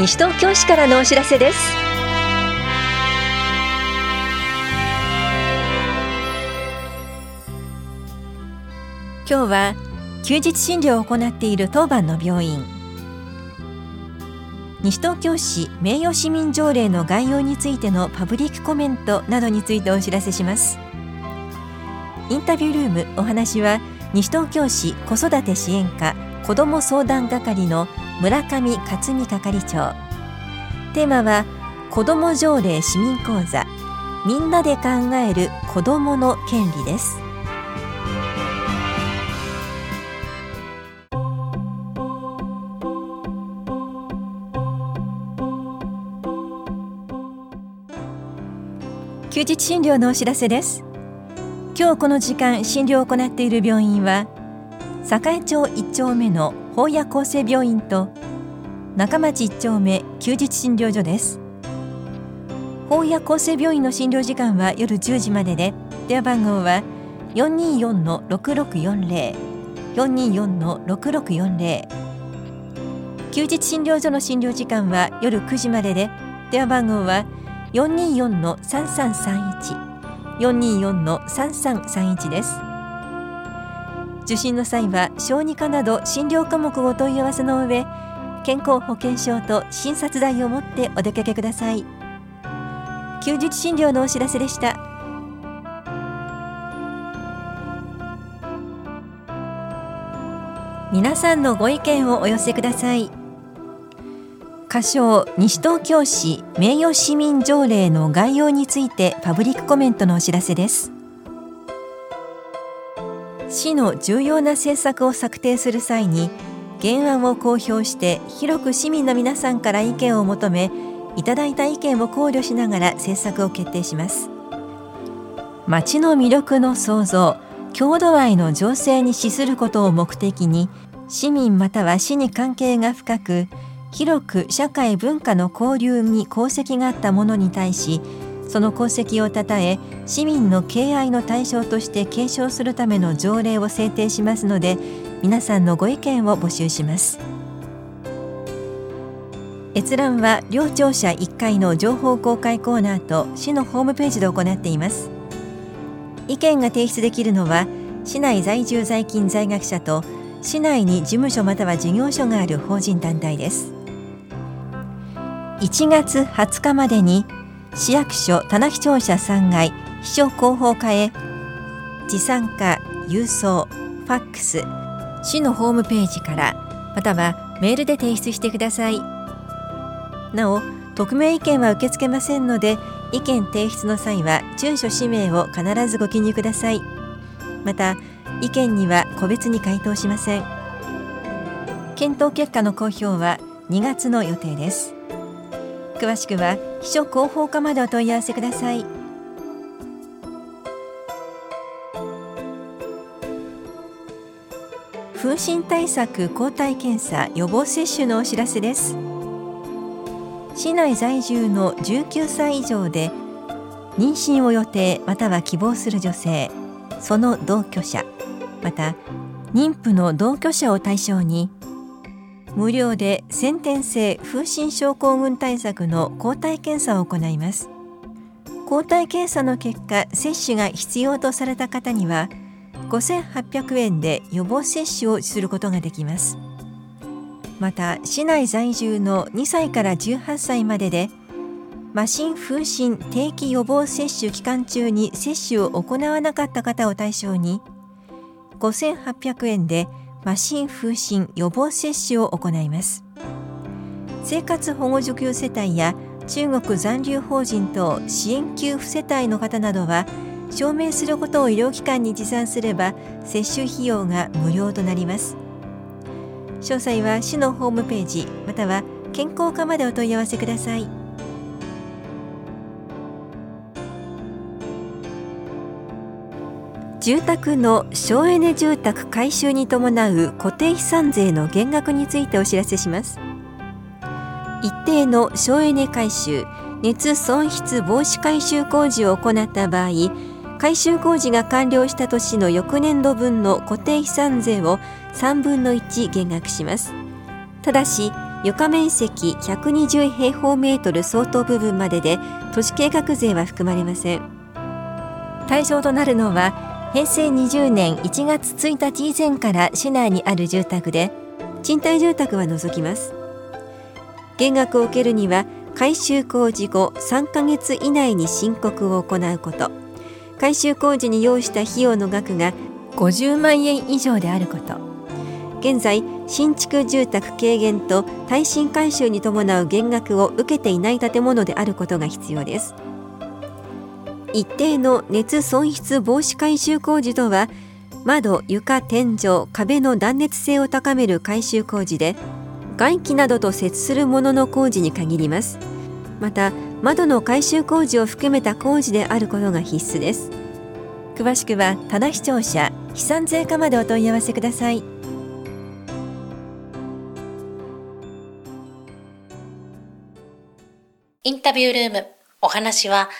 [0.00, 1.58] 西東京市からのお知らせです。
[9.28, 9.74] 今日は
[10.24, 12.64] 休日診療を行っている当番の病院。
[14.80, 20.78] 西東京市名誉市民条例の概要についてのパブリックコメントなどについてお知らせします。
[22.30, 23.80] インタビュールームお話は
[24.14, 26.16] 西東京市子育て支援課
[26.46, 27.86] 子ども相談係の
[28.20, 29.94] 村上克美係長。
[30.92, 31.46] テーマは
[31.90, 33.64] 子ども条例市民講座。
[34.26, 34.82] みんなで考
[35.14, 37.18] える子どもの権利です。
[49.30, 50.84] 休日診療のお知らせです。
[51.74, 54.26] 今日この時間診療を行っている病院は
[55.02, 58.08] 栄町1丁目の法屋厚生病院と
[58.96, 61.40] 中町1丁目休日診療所です。
[62.88, 65.74] 法屋厚生病院の診療時間は夜10時までで
[66.08, 66.82] 電話番号は
[67.34, 69.34] 424-6640
[69.94, 71.88] 424-6640
[73.32, 76.10] 休日診療所の診療時間は夜9時までで
[76.50, 77.24] 電話番号は
[77.72, 79.90] 424-3331
[80.40, 82.69] 424-3331です。
[84.30, 87.84] 受診の際は小児科など診療科目をお問い合わせの上
[88.44, 91.84] 健康保険証と診察代を持ってお出かけください。
[93.24, 94.78] 休日診療のお知らせでした。
[100.92, 103.10] 皆さんのご意見をお寄せください。
[104.68, 110.99] 仮称西東京市名誉市民条例の概要についてパブリックコメントのお知らせです。
[113.50, 116.30] 市の重要な政策を策定する際に
[116.80, 120.70] 原案を公表して広く市民の皆さんから意見を求め
[121.16, 124.30] いただいた意見を考慮しながら政策を決定します。
[125.66, 127.36] 町の魅力の創造
[127.72, 130.68] 郷土愛の情勢に資することを目的に
[131.08, 133.46] 市民または市に関係が深く
[133.92, 138.00] 広く社会文化の交流に功績があったものに対し
[138.50, 144.76] その功績をたたえ市民の敬愛の対象として継承するための条例を制定しますので
[145.22, 147.20] 皆さんのご意見を募集します。
[149.76, 155.10] 閲覧は両庁舎1階の情報公開コーナーと市のホームページで行っています。
[156.26, 157.68] 意見が提出できるのは
[158.04, 160.02] 市内在住在勤在学者と
[160.42, 163.72] 市内に事務所または事業所がある法人団体です。
[165.60, 167.24] 1月20日までに
[167.74, 169.72] 市役所棚視聴者3階
[170.02, 171.12] 秘書広報課へ。
[172.08, 174.64] 持参化郵送ファックス。
[175.22, 179.00] 市のホームページからまたはメールで提出してください。
[180.34, 180.60] なお
[180.96, 182.76] 匿名意見は受け付けませんので
[183.12, 186.80] 意見提出の際は住所氏名を必ずご記入ください。
[187.64, 187.96] また
[188.40, 190.44] 意見には個別に回答しません。
[191.94, 193.38] 検討結果の公表は
[193.70, 194.94] 2月の予定です。
[195.96, 198.84] 詳しくは秘書広報課までお問い合わせください。
[205.14, 208.96] 風疹対策抗体検査予防接種のお知らせです。
[210.56, 213.10] 市内在住の19歳以上で
[213.96, 216.50] 妊娠を予定または希望する女性
[217.00, 218.04] その同居者
[218.62, 218.94] また
[219.54, 221.48] 妊婦の同居者を対象に
[222.56, 227.68] 無料で先天性風疹症候群対策の抗体検査を行います。
[228.68, 232.28] 抗体検査の結果接種が必要とされた方には
[232.88, 236.38] 5800円で予防接種をすることができます。
[237.58, 241.10] また市内在住の2歳から18歳までで
[241.94, 247.60] 麻疹風疹定期予防接種期間中に接種を行わなかった方を対象に
[248.60, 249.88] 5800円で
[250.24, 253.04] 麻疹風疹予防接種を行います。
[254.22, 255.94] 生活保護受給世帯や
[256.26, 260.06] 中国残留法人等支援給付世帯の方などは
[260.50, 262.94] 証明することを医療機関に持参すれば
[263.24, 265.36] 接種費用が無料となります。
[266.60, 270.99] 詳細は市のホームページまたは健康課までお問い合わせください。
[277.10, 283.18] 住宅の省エネ住宅改修に伴う固定資産税の減額についてお知らせします。
[284.62, 286.44] 一定の省エネ改修
[286.82, 289.90] 熱損失防止改修工事を行った場合
[290.60, 294.78] 改修工事が完了した年の翌年度分の固定資産税を
[295.14, 296.92] 3分の1減額します。
[297.62, 298.12] ただし
[298.44, 302.20] 床面積120平方メートル相当部分までで
[302.54, 304.20] 都市計画税は含まれません。
[305.48, 311.12] 対象となるのは平成20年1月1日以前から市内にある住宅で
[311.62, 313.14] 賃貸住宅は除きます。
[314.38, 315.46] 減額を受けるには
[315.76, 319.70] 改修工事後3ヶ月以内に申告を行うこと。
[320.40, 322.52] 改修工事に要した費用の額が
[322.96, 324.74] 50万円以上であること。
[325.60, 332.74] 現在新築住宅軽減と耐震改修に伴う減額を受けていない建物であることが必要です。
[334.32, 337.48] 一定の熱損失防止改修工事とは
[338.04, 342.16] 窓、床、天井、壁の断熱性を高める改修工事で
[342.76, 345.58] 外気などと接するものの工事に限ります。
[346.20, 350.30] また窓の改修工事を含めた工事であることが必須です。
[351.14, 354.82] 詳しくは棚視聴者飛散税課までお問い合わせください。
[361.22, 362.06] インタビュールーム
[362.40, 363.10] お話は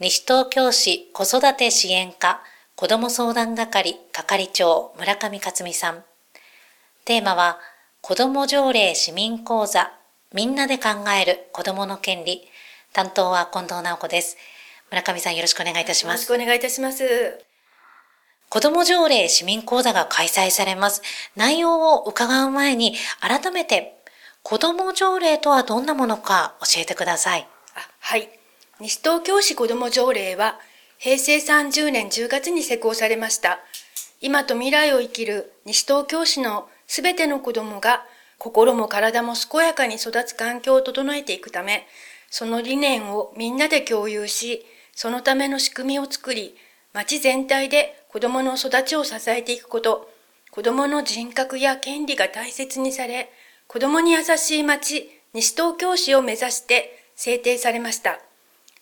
[0.00, 2.40] 西東京市子育て支援課
[2.76, 6.04] 子ども相談係係長村上克美さん。
[7.04, 7.58] テーマは
[8.00, 9.90] 子ども条例市民講座
[10.32, 10.90] みんなで考
[11.20, 12.42] える子どもの権利。
[12.92, 14.36] 担当は近藤直子です。
[14.90, 16.30] 村上さんよろしくお願いいたします。
[16.30, 17.44] よろしくお願いいたします。
[18.50, 21.02] 子ども条例市民講座が開催されます。
[21.34, 23.98] 内容を伺う前に改めて
[24.44, 27.48] 子ども条例とはどんなものか教えてください。
[27.74, 28.37] あはい。
[28.80, 30.60] 西東京市子ども条例は
[30.98, 33.58] 平成30年10月に施行されました。
[34.20, 38.04] 今と未来を生きる西東京市のすべての子どもが
[38.38, 41.88] 心も体も健やかに育つ環境を整えていくため、
[42.30, 44.64] その理念をみんなで共有し、
[44.94, 46.56] そのための仕組みを作り、
[46.92, 50.08] 町全体で子どもの育ちを支えていくこと、
[50.52, 53.28] 子どもの人格や権利が大切にされ、
[53.66, 58.20] 子供に優しい町、西東京市を目指して制定されました。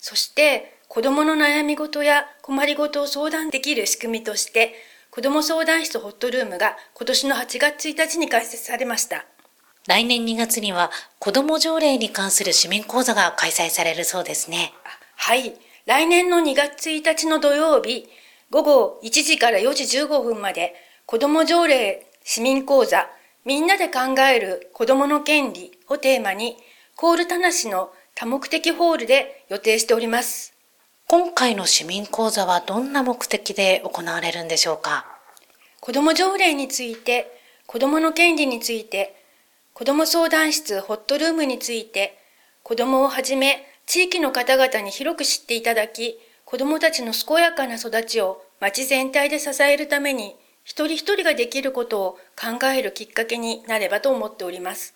[0.09, 4.73] そして、子供の悩み事や困り事を相談できる仕組みとして、
[5.11, 9.27] 子供相談室ホットルームが今年の8月1日に開設されました。
[9.89, 14.73] 来年2月には子供条例に関する市民講座が開催されるそうですね。
[15.17, 15.57] はい。
[15.87, 18.09] 来年の2月1日の土曜日、
[18.51, 20.77] 午後1時から4時15分まで、
[21.07, 23.11] 子供条例市民講座
[23.45, 26.57] みんなで考える子供の権利をテーマに、
[26.95, 30.55] コールタナシの多目的ホールで予定しております。
[31.07, 35.05] 今回の市民講座はどんな目的で行われるんでしょうか？
[35.81, 37.31] 子供条例について、
[37.67, 39.15] 子供の権利について、
[39.75, 42.17] 子供相談室ホットルームについて、
[42.63, 50.35] 子供をはじめ地域の方々に広く知っていただき、子供たちの健やかな育ちを町全体で支えるために
[50.65, 54.95] 一人一人ができることを考えるきっかけになればと思っております。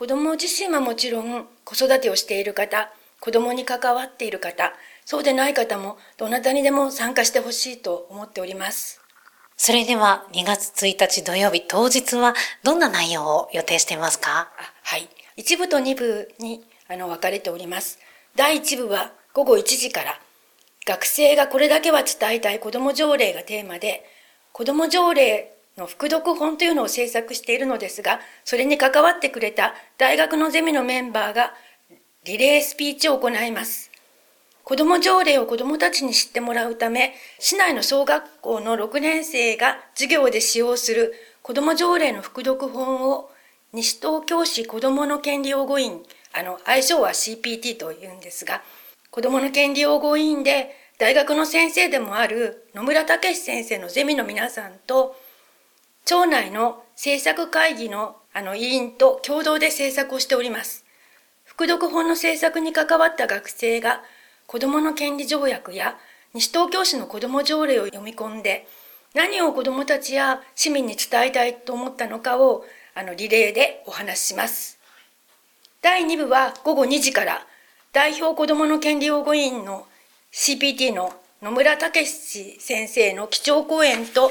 [0.00, 4.72] 子供自身はもちろん子育てをしている方、子供に関わっている方、
[5.04, 9.02] そうでない方もどなたにでも参加してほしいと思っております。
[9.58, 12.32] それでは2月1日土曜日当日は
[12.62, 14.48] どんな内容を予定していますか？
[14.84, 15.06] はい。
[15.36, 17.98] 1部と2部にあの分かれております。
[18.34, 20.18] 第1部は午後1時から
[20.86, 24.02] 学生がこれだけは伝えたい子供条例がテーマで
[24.52, 31.54] 子ども条例の副読本というのを制作しているのですが、それに関わってくれた大学のゼミのメンバーが
[32.24, 33.90] リレースピーチを行います。
[34.64, 41.12] 子ども条例を子どもたちに知ってもらうため、市内の小学校の6年生が授業で使用する
[41.42, 43.30] 子ども条例の副読本を
[43.72, 48.62] 西東京市子どもの権利擁護員、あの、愛称は CPT と言うんですが、
[49.10, 55.16] 子どもの権利擁護委員で大学の先生でもある野村武先生のゼミの皆さんと、
[56.04, 60.84] 町内の政策会議のあの委員と共同で制作をしております。
[61.44, 64.02] 副読本の制作に関わった学生が
[64.46, 65.98] 子どもの権利条約や
[66.32, 68.66] 西東京市の子ども条例を読み込んで
[69.14, 72.64] 何を子どもたちや市民に伝えたいと思ったのかを
[72.94, 74.78] あのリレーでお話しします。
[75.82, 77.46] 第2部は午後2時から
[77.92, 79.86] 代表子どもの権利擁護委員の
[80.32, 84.30] CPT の野村武史先生の基調講演と、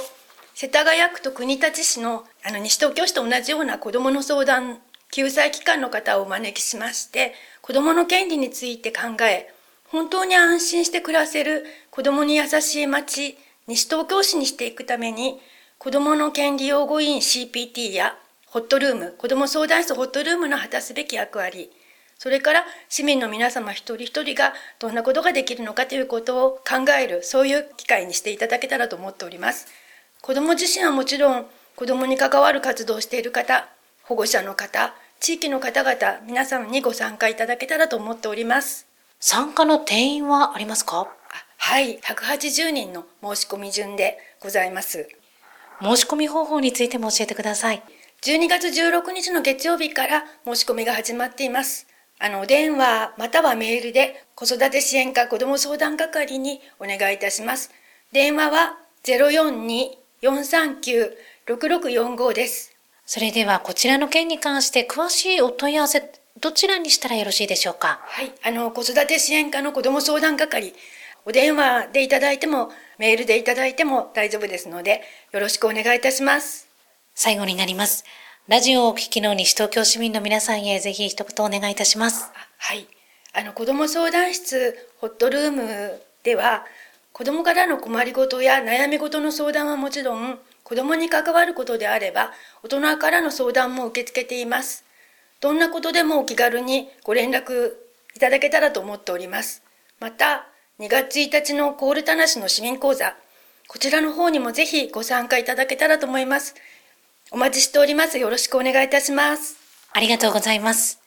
[0.61, 9.53] 世田谷区と国立市のあの西東京市と同じような子どもの相談救済機関の方をお招きしまして、子どもの権利について考え、
[9.87, 13.37] 本当に安心して暮らせる子どもに優しい街、
[13.67, 15.39] 西東京市にしていくために、
[15.77, 21.71] 子どもの権利擁護委員 CPT やホットルーム、子ども相談室ホットルームの果たすべき役割、
[22.17, 29.67] それから市民の皆様一人一人がどんなことができるのかということを考える、そういう機会にしていただけたらと思っております。
[30.21, 31.45] 子供自身はもちろん、
[31.75, 33.67] 子供に関わる活動をしている方、
[34.03, 38.85] 保護者の方、地域の方々皆さんにご参加いただけたらと思っております。
[39.19, 41.07] 参加の定員はありますか？
[41.57, 41.99] はい。
[41.99, 45.09] 180人の申し込み順でございます。
[45.81, 47.81] 申し込み方法についても教えてください。
[48.21, 51.87] 12月16日の月曜日から申し込みが始まっています。
[52.19, 57.71] あのお電話またはメールで子育て支援課子ども相談係にお願いいたします。
[58.11, 58.77] 電話は
[60.21, 62.75] 042-439-6645です。
[63.05, 67.99] それではこちらの件に関して詳しいお問い合わせどちらにしたらよろしいでしょうか？
[68.03, 70.73] はいあの子育て支援課の子ども相談係
[71.25, 76.67] お電話でいただいてもメールでいただいても大丈夫ですのでよろしくお願いいたします。
[77.15, 78.05] 最後になります。
[78.47, 82.31] ラジオをお聞きの西東京市民の皆さんへぜひ一言お願いいたします。
[82.57, 82.87] はい。
[83.33, 86.65] あの子ども相談室ホットルームでは
[87.13, 92.31] 子どもからの困りごとや悩み事の相談はもちろん子どもに関わることであれば
[92.63, 94.85] 大人からの相談も受け付けています。
[95.41, 97.73] どんなことでもお気軽にご連絡
[98.15, 99.63] いただけたらと思っております。
[99.99, 100.47] また
[100.79, 103.15] 2月1日のコールタナシの市民講座
[103.67, 106.55] こちらの方にもぜひご参加いただけたらと思います。
[107.31, 108.17] お待ちしております。
[108.17, 109.57] よろしくお願いいたします。
[109.93, 110.99] ありがとうございます。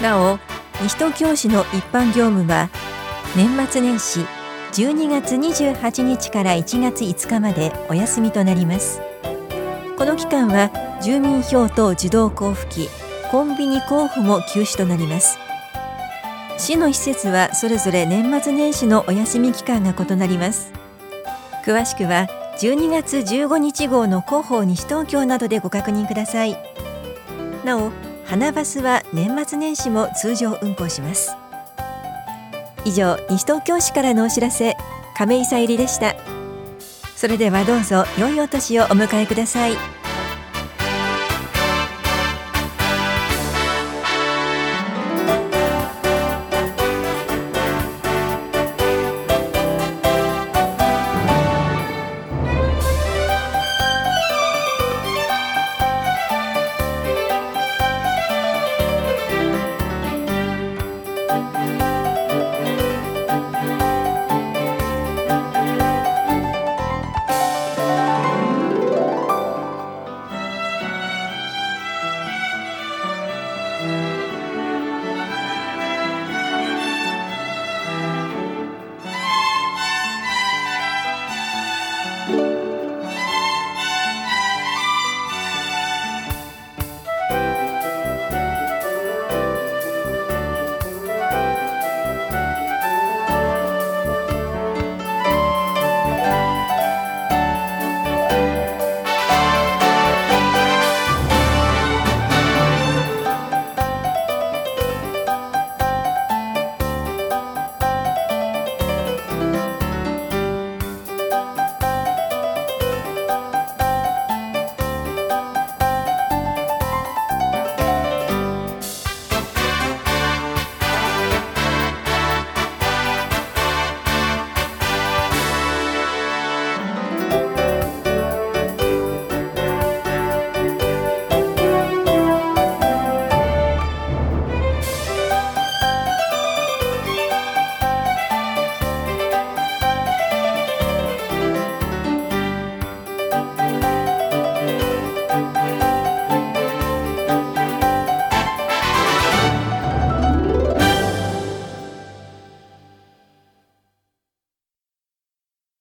[0.00, 0.38] なお
[0.82, 2.68] 西東京市の一般業務は
[3.36, 4.26] 年末年始
[4.74, 9.00] 12月28日から1月5日までお休みとなります。
[9.96, 12.88] この期間は住民票等自動交付機
[13.30, 15.38] コンビニ交付も休止となります。
[16.58, 20.72] 市の施設はそれぞれ年末年始のお休み期間が異なります。
[21.64, 22.26] 詳しくは
[22.58, 26.56] 12月15日号の広報西東京などでご確認ください。
[27.64, 27.92] なお
[28.24, 31.36] 花バスは年末年始も通常運行します。
[32.84, 34.76] 以上西東京市からのお知らせ
[35.16, 36.16] 亀井さゆりでした。
[37.16, 40.03] それではどうぞ良いお年をお迎えください。